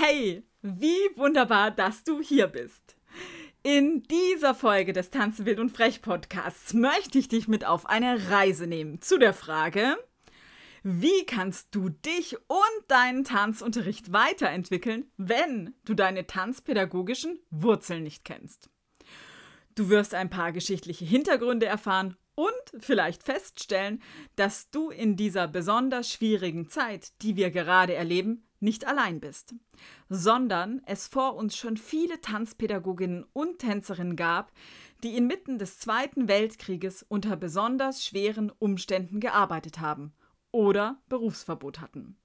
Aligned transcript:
Hey, 0.00 0.44
wie 0.62 1.16
wunderbar, 1.16 1.72
dass 1.72 2.04
du 2.04 2.20
hier 2.20 2.46
bist. 2.46 2.94
In 3.64 4.04
dieser 4.04 4.54
Folge 4.54 4.92
des 4.92 5.10
Tanzen 5.10 5.44
wild 5.44 5.58
und 5.58 5.70
frech 5.70 6.02
Podcasts 6.02 6.72
möchte 6.72 7.18
ich 7.18 7.26
dich 7.26 7.48
mit 7.48 7.64
auf 7.64 7.86
eine 7.86 8.30
Reise 8.30 8.68
nehmen 8.68 9.00
zu 9.00 9.18
der 9.18 9.34
Frage, 9.34 9.96
wie 10.84 11.26
kannst 11.26 11.74
du 11.74 11.88
dich 11.88 12.36
und 12.36 12.84
deinen 12.86 13.24
Tanzunterricht 13.24 14.12
weiterentwickeln, 14.12 15.10
wenn 15.16 15.74
du 15.84 15.94
deine 15.94 16.28
tanzpädagogischen 16.28 17.40
Wurzeln 17.50 18.04
nicht 18.04 18.24
kennst? 18.24 18.70
Du 19.74 19.88
wirst 19.88 20.14
ein 20.14 20.30
paar 20.30 20.52
geschichtliche 20.52 21.06
Hintergründe 21.06 21.66
erfahren 21.66 22.16
und 22.36 22.52
vielleicht 22.78 23.24
feststellen, 23.24 24.00
dass 24.36 24.70
du 24.70 24.90
in 24.90 25.16
dieser 25.16 25.48
besonders 25.48 26.12
schwierigen 26.12 26.68
Zeit, 26.68 27.20
die 27.22 27.34
wir 27.34 27.50
gerade 27.50 27.94
erleben, 27.94 28.47
nicht 28.60 28.86
allein 28.86 29.20
bist, 29.20 29.54
sondern 30.08 30.82
es 30.86 31.06
vor 31.06 31.36
uns 31.36 31.56
schon 31.56 31.76
viele 31.76 32.20
Tanzpädagoginnen 32.20 33.24
und 33.32 33.58
Tänzerinnen 33.58 34.16
gab, 34.16 34.52
die 35.02 35.16
inmitten 35.16 35.58
des 35.58 35.78
Zweiten 35.78 36.28
Weltkrieges 36.28 37.04
unter 37.08 37.36
besonders 37.36 38.04
schweren 38.04 38.50
Umständen 38.58 39.20
gearbeitet 39.20 39.80
haben 39.80 40.12
oder 40.50 41.00
Berufsverbot 41.08 41.80
hatten. 41.80 42.16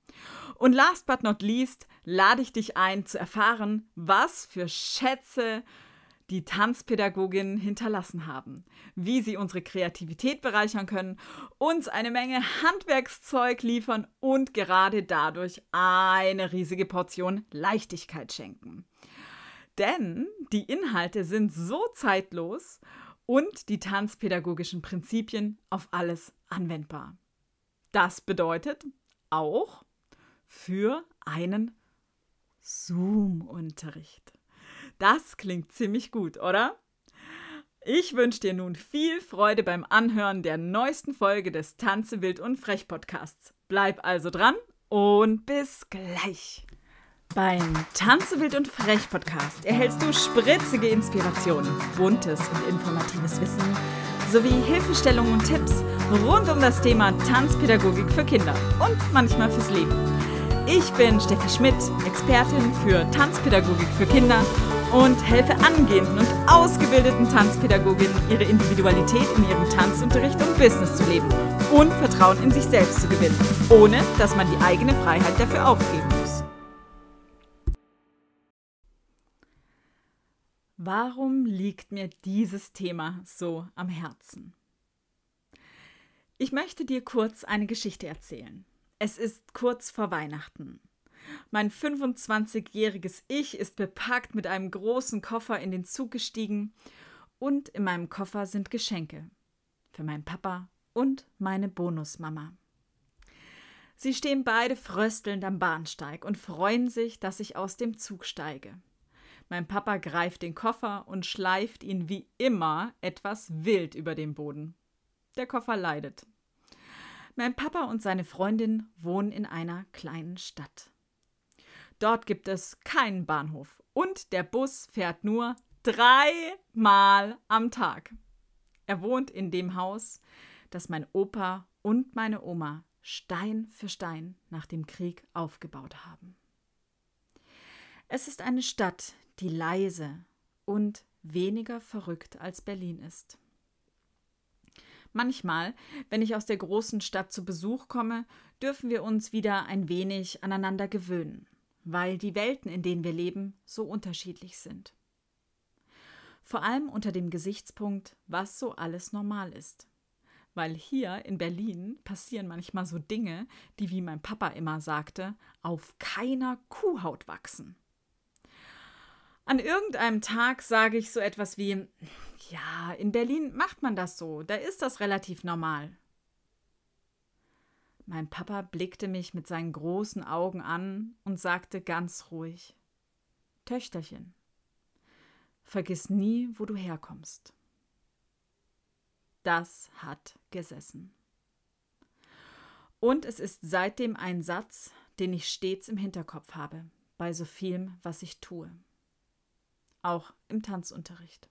Und 0.55 0.73
last 0.73 1.05
but 1.05 1.23
not 1.23 1.41
least 1.41 1.87
lade 2.03 2.41
ich 2.41 2.53
dich 2.53 2.77
ein 2.77 3.05
zu 3.05 3.19
erfahren, 3.19 3.89
was 3.95 4.45
für 4.45 4.67
Schätze 4.67 5.63
die 6.33 6.45
Tanzpädagoginnen 6.45 7.57
hinterlassen 7.57 8.25
haben, 8.25 8.65
wie 8.95 9.21
sie 9.21 9.37
unsere 9.37 9.61
Kreativität 9.61 10.41
bereichern 10.41 10.87
können, 10.87 11.19
uns 11.59 11.87
eine 11.87 12.09
Menge 12.09 12.41
Handwerkszeug 12.63 13.61
liefern 13.61 14.07
und 14.19 14.55
gerade 14.55 15.03
dadurch 15.03 15.61
eine 15.71 16.51
riesige 16.51 16.87
Portion 16.87 17.45
Leichtigkeit 17.51 18.33
schenken. 18.33 18.83
Denn 19.77 20.27
die 20.51 20.63
Inhalte 20.63 21.23
sind 21.23 21.53
so 21.53 21.79
zeitlos 21.93 22.81
und 23.27 23.69
die 23.69 23.79
tanzpädagogischen 23.79 24.81
Prinzipien 24.81 25.59
auf 25.69 25.87
alles 25.91 26.33
anwendbar. 26.49 27.15
Das 27.91 28.21
bedeutet 28.21 28.87
auch 29.29 29.85
für 30.47 31.03
einen 31.25 31.77
Zoom-Unterricht. 32.59 34.33
Das 35.03 35.35
klingt 35.35 35.73
ziemlich 35.73 36.11
gut, 36.11 36.37
oder? 36.37 36.77
Ich 37.83 38.15
wünsche 38.15 38.39
dir 38.39 38.53
nun 38.53 38.73
viel 38.73 39.19
Freude 39.19 39.61
beim 39.61 39.85
Anhören 39.89 40.43
der 40.43 40.57
neuesten 40.57 41.13
Folge 41.13 41.51
des 41.51 41.75
Tanze 41.75 42.21
wild 42.21 42.39
und 42.39 42.55
frech 42.55 42.87
Podcasts. 42.87 43.53
Bleib 43.67 44.05
also 44.05 44.29
dran 44.29 44.55
und 44.87 45.45
bis 45.45 45.89
gleich. 45.89 46.65
Beim 47.35 47.73
Tanze 47.93 48.39
wild 48.39 48.55
und 48.55 48.69
frech 48.69 49.09
Podcast 49.09 49.65
erhältst 49.65 50.01
du 50.01 50.13
spritzige 50.13 50.87
Inspirationen, 50.87 51.69
buntes 51.97 52.39
und 52.39 52.69
informatives 52.69 53.41
Wissen 53.41 53.75
sowie 54.31 54.61
Hilfestellungen 54.65 55.33
und 55.33 55.45
Tipps 55.45 55.83
rund 56.23 56.47
um 56.47 56.61
das 56.61 56.81
Thema 56.81 57.11
Tanzpädagogik 57.27 58.09
für 58.09 58.23
Kinder 58.23 58.55
und 58.79 58.97
manchmal 59.11 59.51
fürs 59.51 59.69
Leben. 59.69 59.91
Ich 60.65 60.89
bin 60.93 61.19
Steffi 61.19 61.49
Schmidt, 61.49 61.75
Expertin 62.05 62.73
für 62.85 63.05
Tanzpädagogik 63.11 63.89
für 63.97 64.05
Kinder 64.05 64.45
und 64.93 65.19
helfe 65.27 65.55
angehenden 65.55 66.19
und 66.19 66.27
ausgebildeten 66.47 67.27
Tanzpädagoginnen, 67.27 68.15
ihre 68.29 68.43
Individualität 68.43 69.27
in 69.35 69.49
ihrem 69.49 69.67
Tanzunterricht 69.71 70.39
und 70.39 70.57
Business 70.57 70.95
zu 70.95 71.03
leben 71.09 71.27
und 71.73 71.91
Vertrauen 71.93 72.41
in 72.43 72.51
sich 72.51 72.63
selbst 72.63 73.01
zu 73.01 73.07
gewinnen, 73.07 73.35
ohne 73.69 74.03
dass 74.19 74.35
man 74.35 74.49
die 74.49 74.63
eigene 74.63 74.93
Freiheit 75.03 75.39
dafür 75.39 75.67
aufgeben 75.67 76.07
muss. 76.19 76.43
Warum 80.77 81.45
liegt 81.45 81.91
mir 81.91 82.09
dieses 82.23 82.73
Thema 82.73 83.21
so 83.25 83.65
am 83.73 83.89
Herzen? 83.89 84.53
Ich 86.37 86.51
möchte 86.51 86.85
dir 86.85 87.03
kurz 87.03 87.43
eine 87.43 87.65
Geschichte 87.65 88.05
erzählen. 88.05 88.65
Es 88.99 89.17
ist 89.17 89.53
kurz 89.53 89.89
vor 89.89 90.11
Weihnachten. 90.11 90.81
Mein 91.51 91.71
25-jähriges 91.71 93.23
Ich 93.27 93.57
ist 93.57 93.75
bepackt 93.75 94.35
mit 94.35 94.47
einem 94.47 94.71
großen 94.71 95.21
Koffer 95.21 95.59
in 95.59 95.71
den 95.71 95.85
Zug 95.85 96.11
gestiegen 96.11 96.73
und 97.39 97.69
in 97.69 97.83
meinem 97.83 98.09
Koffer 98.09 98.45
sind 98.45 98.71
Geschenke 98.71 99.29
für 99.91 100.03
meinen 100.03 100.23
Papa 100.23 100.69
und 100.93 101.27
meine 101.37 101.69
Bonusmama. 101.69 102.53
Sie 103.95 104.13
stehen 104.13 104.43
beide 104.43 104.75
fröstelnd 104.75 105.45
am 105.45 105.59
Bahnsteig 105.59 106.25
und 106.25 106.37
freuen 106.37 106.89
sich, 106.89 107.19
dass 107.19 107.39
ich 107.39 107.55
aus 107.55 107.77
dem 107.77 107.97
Zug 107.97 108.25
steige. 108.25 108.77
Mein 109.49 109.67
Papa 109.67 109.97
greift 109.97 110.41
den 110.41 110.55
Koffer 110.55 111.07
und 111.07 111.25
schleift 111.25 111.83
ihn 111.83 112.09
wie 112.09 112.27
immer 112.37 112.93
etwas 113.01 113.47
wild 113.63 113.93
über 113.93 114.15
den 114.15 114.33
Boden. 114.33 114.75
Der 115.37 115.47
Koffer 115.47 115.77
leidet. 115.77 116.25
Mein 117.35 117.55
Papa 117.55 117.85
und 117.85 118.01
seine 118.01 118.23
Freundin 118.23 118.91
wohnen 118.97 119.31
in 119.31 119.45
einer 119.45 119.85
kleinen 119.91 120.37
Stadt. 120.37 120.91
Dort 122.03 122.25
gibt 122.25 122.49
es 122.49 122.77
keinen 122.81 123.25
Bahnhof 123.25 123.81
und 123.93 124.33
der 124.33 124.43
Bus 124.43 124.87
fährt 124.91 125.23
nur 125.23 125.55
dreimal 125.83 127.37
am 127.47 127.71
Tag. 127.71 128.13
Er 128.87 129.01
wohnt 129.01 129.31
in 129.31 129.51
dem 129.51 129.75
Haus, 129.75 130.19
das 130.69 130.89
mein 130.89 131.07
Opa 131.13 131.65
und 131.81 132.13
meine 132.13 132.43
Oma 132.43 132.83
Stein 132.99 133.69
für 133.71 133.87
Stein 133.87 134.35
nach 134.49 134.65
dem 134.65 134.85
Krieg 134.85 135.23
aufgebaut 135.33 136.05
haben. 136.05 136.35
Es 138.09 138.27
ist 138.27 138.41
eine 138.41 138.63
Stadt, 138.63 139.13
die 139.39 139.47
leise 139.47 140.25
und 140.65 141.05
weniger 141.21 141.79
verrückt 141.79 142.37
als 142.41 142.61
Berlin 142.61 142.99
ist. 142.99 143.37
Manchmal, 145.13 145.73
wenn 146.09 146.21
ich 146.21 146.35
aus 146.35 146.45
der 146.45 146.57
großen 146.57 146.99
Stadt 146.99 147.31
zu 147.31 147.45
Besuch 147.45 147.87
komme, 147.87 148.25
dürfen 148.61 148.89
wir 148.89 149.03
uns 149.03 149.31
wieder 149.31 149.67
ein 149.67 149.87
wenig 149.87 150.43
aneinander 150.43 150.89
gewöhnen, 150.89 151.47
weil 151.83 152.17
die 152.17 152.35
Welten, 152.35 152.71
in 152.71 152.81
denen 152.81 153.03
wir 153.03 153.13
leben, 153.13 153.57
so 153.65 153.83
unterschiedlich 153.83 154.57
sind. 154.57 154.93
Vor 156.43 156.63
allem 156.63 156.89
unter 156.89 157.11
dem 157.11 157.29
Gesichtspunkt, 157.29 158.15
was 158.27 158.59
so 158.59 158.75
alles 158.75 159.13
normal 159.13 159.53
ist. 159.53 159.87
Weil 160.55 160.75
hier 160.75 161.25
in 161.25 161.37
Berlin 161.37 161.97
passieren 162.03 162.47
manchmal 162.47 162.85
so 162.85 162.99
Dinge, 162.99 163.47
die, 163.79 163.89
wie 163.89 164.01
mein 164.01 164.21
Papa 164.21 164.49
immer 164.49 164.81
sagte, 164.81 165.35
auf 165.61 165.95
keiner 165.99 166.59
Kuhhaut 166.69 167.27
wachsen. 167.27 167.75
An 169.45 169.59
irgendeinem 169.59 170.21
Tag 170.21 170.61
sage 170.61 170.97
ich 170.97 171.11
so 171.11 171.19
etwas 171.19 171.57
wie, 171.57 171.87
ja, 172.49 172.93
in 172.97 173.11
Berlin 173.11 173.53
macht 173.55 173.81
man 173.81 173.95
das 173.95 174.17
so, 174.17 174.43
da 174.43 174.55
ist 174.55 174.81
das 174.81 174.99
relativ 174.99 175.43
normal. 175.43 175.97
Mein 178.05 178.29
Papa 178.29 178.61
blickte 178.61 179.07
mich 179.07 179.33
mit 179.33 179.47
seinen 179.47 179.71
großen 179.71 180.23
Augen 180.23 180.61
an 180.61 181.15
und 181.23 181.39
sagte 181.39 181.81
ganz 181.81 182.31
ruhig 182.31 182.75
Töchterchen, 183.65 184.33
vergiss 185.63 186.09
nie, 186.09 186.49
wo 186.53 186.65
du 186.65 186.75
herkommst. 186.75 187.53
Das 189.43 189.89
hat 189.97 190.37
gesessen. 190.51 191.13
Und 192.99 193.25
es 193.25 193.39
ist 193.39 193.59
seitdem 193.61 194.15
ein 194.15 194.41
Satz, 194.41 194.91
den 195.19 195.33
ich 195.33 195.49
stets 195.49 195.87
im 195.87 195.97
Hinterkopf 195.97 196.55
habe, 196.55 196.85
bei 197.17 197.31
so 197.33 197.45
vielem, 197.45 197.97
was 198.01 198.21
ich 198.21 198.39
tue 198.39 198.71
auch 200.03 200.33
im 200.49 200.61
Tanzunterricht. 200.61 201.49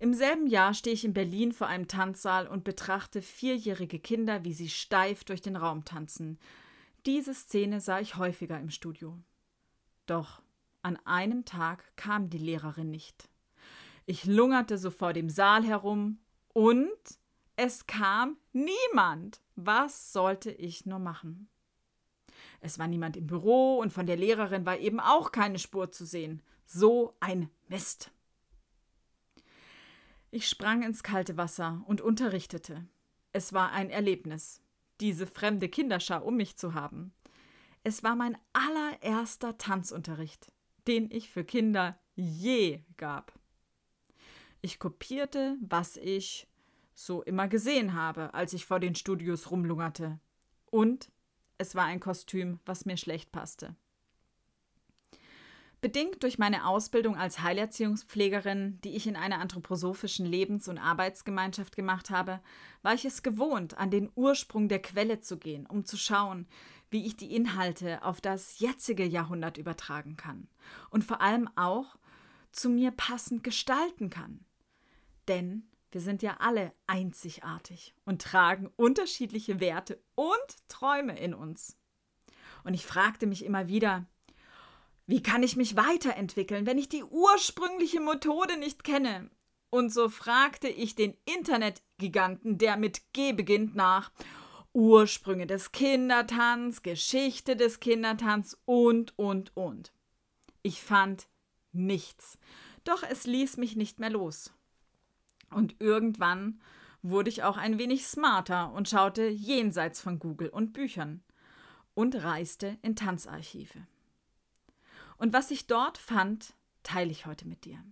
Im 0.00 0.14
selben 0.14 0.46
Jahr 0.46 0.74
stehe 0.74 0.94
ich 0.94 1.04
in 1.04 1.12
Berlin 1.12 1.52
vor 1.52 1.66
einem 1.66 1.88
Tanzsaal 1.88 2.46
und 2.46 2.62
betrachte 2.62 3.20
vierjährige 3.20 3.98
Kinder, 3.98 4.44
wie 4.44 4.52
sie 4.52 4.68
steif 4.68 5.24
durch 5.24 5.42
den 5.42 5.56
Raum 5.56 5.84
tanzen. 5.84 6.38
Diese 7.04 7.34
Szene 7.34 7.80
sah 7.80 7.98
ich 7.98 8.16
häufiger 8.16 8.60
im 8.60 8.70
Studio. 8.70 9.18
Doch 10.06 10.40
an 10.82 10.96
einem 11.04 11.44
Tag 11.44 11.96
kam 11.96 12.30
die 12.30 12.38
Lehrerin 12.38 12.90
nicht. 12.90 13.28
Ich 14.06 14.24
lungerte 14.24 14.78
so 14.78 14.90
vor 14.90 15.12
dem 15.12 15.28
Saal 15.28 15.64
herum 15.64 16.18
und 16.54 16.88
es 17.56 17.86
kam 17.86 18.36
niemand. 18.52 19.40
Was 19.56 20.12
sollte 20.12 20.52
ich 20.52 20.86
nur 20.86 21.00
machen? 21.00 21.48
Es 22.60 22.78
war 22.78 22.86
niemand 22.86 23.16
im 23.16 23.26
Büro 23.26 23.78
und 23.78 23.92
von 23.92 24.06
der 24.06 24.16
Lehrerin 24.16 24.64
war 24.64 24.78
eben 24.78 25.00
auch 25.00 25.32
keine 25.32 25.58
Spur 25.58 25.90
zu 25.90 26.06
sehen. 26.06 26.40
So 26.64 27.14
ein 27.18 27.50
Mist. 27.68 28.12
Ich 30.30 30.46
sprang 30.46 30.82
ins 30.82 31.02
kalte 31.02 31.38
Wasser 31.38 31.82
und 31.86 32.02
unterrichtete. 32.02 32.86
Es 33.32 33.54
war 33.54 33.72
ein 33.72 33.88
Erlebnis, 33.88 34.60
diese 35.00 35.26
fremde 35.26 35.70
Kinderschar 35.70 36.24
um 36.24 36.36
mich 36.36 36.58
zu 36.58 36.74
haben. 36.74 37.14
Es 37.82 38.02
war 38.02 38.14
mein 38.14 38.36
allererster 38.52 39.56
Tanzunterricht, 39.56 40.52
den 40.86 41.10
ich 41.10 41.30
für 41.30 41.44
Kinder 41.44 41.98
je 42.14 42.82
gab. 42.98 43.32
Ich 44.60 44.78
kopierte, 44.78 45.56
was 45.62 45.96
ich 45.96 46.46
so 46.94 47.22
immer 47.22 47.48
gesehen 47.48 47.94
habe, 47.94 48.34
als 48.34 48.52
ich 48.52 48.66
vor 48.66 48.80
den 48.80 48.96
Studios 48.96 49.50
rumlungerte. 49.50 50.20
Und 50.66 51.10
es 51.56 51.74
war 51.74 51.84
ein 51.84 52.00
Kostüm, 52.00 52.60
was 52.66 52.84
mir 52.84 52.98
schlecht 52.98 53.32
passte. 53.32 53.76
Bedingt 55.80 56.24
durch 56.24 56.38
meine 56.38 56.66
Ausbildung 56.66 57.16
als 57.16 57.40
Heilerziehungspflegerin, 57.40 58.80
die 58.82 58.96
ich 58.96 59.06
in 59.06 59.14
einer 59.14 59.38
anthroposophischen 59.38 60.26
Lebens- 60.26 60.66
und 60.66 60.78
Arbeitsgemeinschaft 60.78 61.76
gemacht 61.76 62.10
habe, 62.10 62.40
war 62.82 62.94
ich 62.94 63.04
es 63.04 63.22
gewohnt, 63.22 63.78
an 63.78 63.92
den 63.92 64.10
Ursprung 64.16 64.68
der 64.68 64.82
Quelle 64.82 65.20
zu 65.20 65.38
gehen, 65.38 65.66
um 65.66 65.84
zu 65.84 65.96
schauen, 65.96 66.48
wie 66.90 67.06
ich 67.06 67.16
die 67.16 67.32
Inhalte 67.32 68.02
auf 68.02 68.20
das 68.20 68.58
jetzige 68.58 69.04
Jahrhundert 69.04 69.56
übertragen 69.56 70.16
kann 70.16 70.48
und 70.90 71.04
vor 71.04 71.20
allem 71.20 71.48
auch 71.54 71.96
zu 72.50 72.70
mir 72.70 72.90
passend 72.90 73.44
gestalten 73.44 74.10
kann. 74.10 74.44
Denn 75.28 75.68
wir 75.92 76.00
sind 76.00 76.22
ja 76.22 76.38
alle 76.40 76.72
einzigartig 76.88 77.94
und 78.04 78.20
tragen 78.20 78.68
unterschiedliche 78.74 79.60
Werte 79.60 80.02
und 80.16 80.68
Träume 80.68 81.16
in 81.18 81.34
uns. 81.34 81.78
Und 82.64 82.74
ich 82.74 82.84
fragte 82.84 83.26
mich 83.26 83.44
immer 83.44 83.68
wieder, 83.68 84.06
wie 85.08 85.22
kann 85.22 85.42
ich 85.42 85.56
mich 85.56 85.74
weiterentwickeln, 85.74 86.66
wenn 86.66 86.76
ich 86.76 86.90
die 86.90 87.02
ursprüngliche 87.02 87.98
Methode 87.98 88.58
nicht 88.58 88.84
kenne? 88.84 89.30
Und 89.70 89.90
so 89.90 90.10
fragte 90.10 90.68
ich 90.68 90.96
den 90.96 91.16
Internetgiganten, 91.24 92.58
der 92.58 92.76
mit 92.76 93.14
G 93.14 93.32
beginnt, 93.32 93.74
nach 93.74 94.12
Ursprünge 94.74 95.46
des 95.46 95.72
Kindertanz, 95.72 96.82
Geschichte 96.82 97.56
des 97.56 97.80
Kindertanz 97.80 98.58
und, 98.66 99.18
und, 99.18 99.56
und. 99.56 99.94
Ich 100.62 100.82
fand 100.82 101.26
nichts, 101.72 102.38
doch 102.84 103.02
es 103.02 103.26
ließ 103.26 103.56
mich 103.56 103.76
nicht 103.76 104.00
mehr 104.00 104.10
los. 104.10 104.52
Und 105.50 105.76
irgendwann 105.78 106.60
wurde 107.00 107.30
ich 107.30 107.44
auch 107.44 107.56
ein 107.56 107.78
wenig 107.78 108.06
smarter 108.06 108.74
und 108.74 108.90
schaute 108.90 109.26
jenseits 109.26 110.02
von 110.02 110.18
Google 110.18 110.50
und 110.50 110.74
Büchern 110.74 111.22
und 111.94 112.14
reiste 112.22 112.76
in 112.82 112.94
Tanzarchive. 112.94 113.86
Und 115.18 115.32
was 115.32 115.50
ich 115.50 115.66
dort 115.66 115.98
fand, 115.98 116.54
teile 116.82 117.10
ich 117.10 117.26
heute 117.26 117.46
mit 117.46 117.64
dir. 117.64 117.82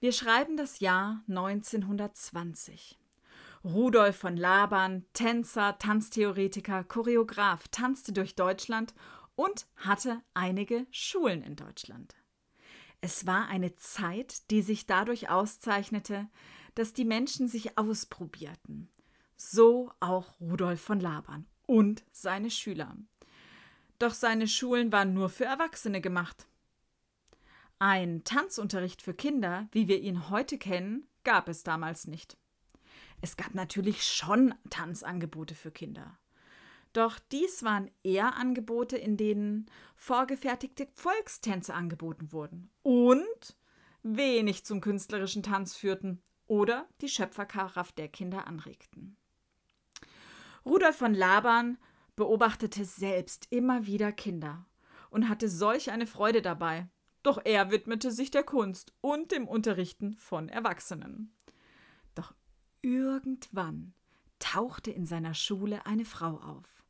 Wir 0.00 0.12
schreiben 0.12 0.56
das 0.56 0.80
Jahr 0.80 1.22
1920. 1.28 2.98
Rudolf 3.64 4.16
von 4.16 4.36
Laban, 4.36 5.04
Tänzer, 5.12 5.78
Tanztheoretiker, 5.78 6.84
Choreograf, 6.84 7.66
tanzte 7.68 8.12
durch 8.12 8.36
Deutschland 8.36 8.94
und 9.34 9.66
hatte 9.76 10.22
einige 10.34 10.86
Schulen 10.90 11.42
in 11.42 11.56
Deutschland. 11.56 12.14
Es 13.00 13.26
war 13.26 13.48
eine 13.48 13.74
Zeit, 13.76 14.50
die 14.50 14.62
sich 14.62 14.86
dadurch 14.86 15.28
auszeichnete, 15.30 16.28
dass 16.74 16.92
die 16.92 17.04
Menschen 17.04 17.48
sich 17.48 17.78
ausprobierten. 17.78 18.88
So 19.36 19.92
auch 20.00 20.40
Rudolf 20.40 20.80
von 20.80 21.00
Laban 21.00 21.46
und 21.66 22.04
seine 22.12 22.50
Schüler 22.50 22.96
doch 23.98 24.14
seine 24.14 24.48
Schulen 24.48 24.92
waren 24.92 25.14
nur 25.14 25.28
für 25.28 25.44
Erwachsene 25.44 26.00
gemacht. 26.00 26.46
Ein 27.78 28.24
Tanzunterricht 28.24 29.02
für 29.02 29.14
Kinder, 29.14 29.68
wie 29.72 29.88
wir 29.88 30.00
ihn 30.00 30.30
heute 30.30 30.58
kennen, 30.58 31.06
gab 31.24 31.48
es 31.48 31.62
damals 31.62 32.06
nicht. 32.06 32.36
Es 33.20 33.36
gab 33.36 33.54
natürlich 33.54 34.04
schon 34.04 34.54
Tanzangebote 34.70 35.54
für 35.54 35.70
Kinder. 35.70 36.18
Doch 36.92 37.18
dies 37.30 37.62
waren 37.62 37.90
eher 38.02 38.36
Angebote, 38.36 38.96
in 38.96 39.16
denen 39.16 39.66
vorgefertigte 39.96 40.88
Volkstänze 40.94 41.74
angeboten 41.74 42.32
wurden 42.32 42.70
und 42.82 43.56
wenig 44.02 44.64
zum 44.64 44.80
künstlerischen 44.80 45.42
Tanz 45.42 45.76
führten 45.76 46.22
oder 46.46 46.88
die 47.00 47.08
Schöpferkraft 47.08 47.98
der 47.98 48.08
Kinder 48.08 48.46
anregten. 48.46 49.16
Rudolf 50.64 50.96
von 50.96 51.14
Laban 51.14 51.78
beobachtete 52.18 52.84
selbst 52.84 53.46
immer 53.50 53.86
wieder 53.86 54.10
Kinder 54.10 54.66
und 55.08 55.28
hatte 55.28 55.48
solch 55.48 55.92
eine 55.92 56.06
Freude 56.06 56.42
dabei. 56.42 56.88
Doch 57.22 57.40
er 57.44 57.70
widmete 57.70 58.10
sich 58.10 58.32
der 58.32 58.42
Kunst 58.42 58.92
und 59.00 59.30
dem 59.30 59.46
Unterrichten 59.46 60.14
von 60.14 60.48
Erwachsenen. 60.48 61.32
Doch 62.16 62.34
irgendwann 62.82 63.94
tauchte 64.40 64.90
in 64.90 65.06
seiner 65.06 65.34
Schule 65.34 65.86
eine 65.86 66.04
Frau 66.04 66.38
auf. 66.38 66.84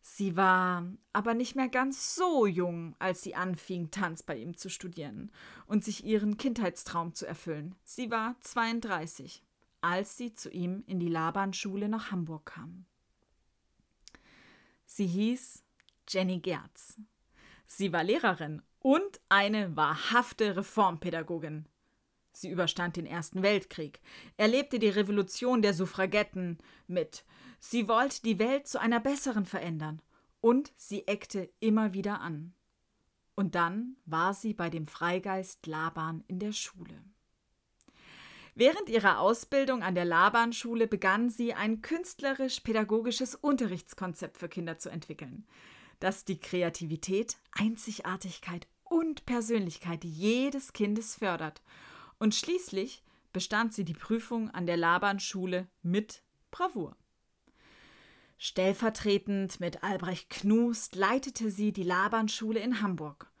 Sie 0.00 0.36
war 0.36 0.86
aber 1.12 1.34
nicht 1.34 1.56
mehr 1.56 1.68
ganz 1.68 2.14
so 2.14 2.46
jung, 2.46 2.94
als 2.98 3.22
sie 3.22 3.34
anfing, 3.34 3.90
Tanz 3.90 4.22
bei 4.22 4.36
ihm 4.36 4.56
zu 4.56 4.70
studieren 4.70 5.30
und 5.66 5.84
sich 5.84 6.04
ihren 6.04 6.38
Kindheitstraum 6.38 7.14
zu 7.14 7.26
erfüllen. 7.26 7.74
Sie 7.84 8.10
war 8.10 8.36
32, 8.40 9.42
als 9.82 10.16
sie 10.16 10.34
zu 10.34 10.50
ihm 10.50 10.84
in 10.86 11.00
die 11.00 11.08
Labanschule 11.08 11.90
nach 11.90 12.10
Hamburg 12.10 12.46
kam. 12.46 12.86
Sie 14.86 15.06
hieß 15.06 15.62
Jenny 16.08 16.40
Gerz. 16.40 16.98
Sie 17.66 17.92
war 17.92 18.04
Lehrerin 18.04 18.62
und 18.80 19.20
eine 19.28 19.76
wahrhafte 19.76 20.56
Reformpädagogin. 20.56 21.66
Sie 22.32 22.50
überstand 22.50 22.96
den 22.96 23.06
Ersten 23.06 23.42
Weltkrieg, 23.42 24.00
erlebte 24.36 24.78
die 24.78 24.88
Revolution 24.88 25.62
der 25.62 25.72
Suffragetten 25.72 26.58
mit. 26.86 27.24
Sie 27.60 27.88
wollte 27.88 28.22
die 28.22 28.38
Welt 28.38 28.66
zu 28.66 28.80
einer 28.80 29.00
besseren 29.00 29.46
verändern 29.46 30.02
und 30.40 30.72
sie 30.76 31.06
eckte 31.06 31.50
immer 31.60 31.94
wieder 31.94 32.20
an. 32.20 32.52
Und 33.36 33.54
dann 33.54 33.96
war 34.04 34.34
sie 34.34 34.52
bei 34.52 34.68
dem 34.68 34.86
Freigeist 34.86 35.66
Laban 35.66 36.22
in 36.28 36.38
der 36.38 36.52
Schule. 36.52 37.02
Während 38.56 38.88
ihrer 38.88 39.18
Ausbildung 39.18 39.82
an 39.82 39.96
der 39.96 40.04
Laban-Schule 40.04 40.86
begann 40.86 41.28
sie 41.28 41.54
ein 41.54 41.82
künstlerisch-pädagogisches 41.82 43.34
Unterrichtskonzept 43.34 44.38
für 44.38 44.48
Kinder 44.48 44.78
zu 44.78 44.90
entwickeln, 44.90 45.44
das 45.98 46.24
die 46.24 46.38
Kreativität, 46.38 47.36
Einzigartigkeit 47.50 48.68
und 48.84 49.26
Persönlichkeit 49.26 50.04
jedes 50.04 50.72
Kindes 50.72 51.16
fördert. 51.16 51.62
Und 52.18 52.36
schließlich 52.36 53.02
bestand 53.32 53.74
sie 53.74 53.84
die 53.84 53.94
Prüfung 53.94 54.50
an 54.50 54.66
der 54.66 54.76
Laban-Schule 54.76 55.66
mit 55.82 56.22
Bravour. 56.52 56.96
Stellvertretend 58.38 59.58
mit 59.58 59.82
Albrecht 59.82 60.30
Knust 60.30 60.94
leitete 60.94 61.50
sie 61.50 61.72
die 61.72 61.82
Laban-Schule 61.82 62.60
in 62.60 62.82
Hamburg. 62.82 63.32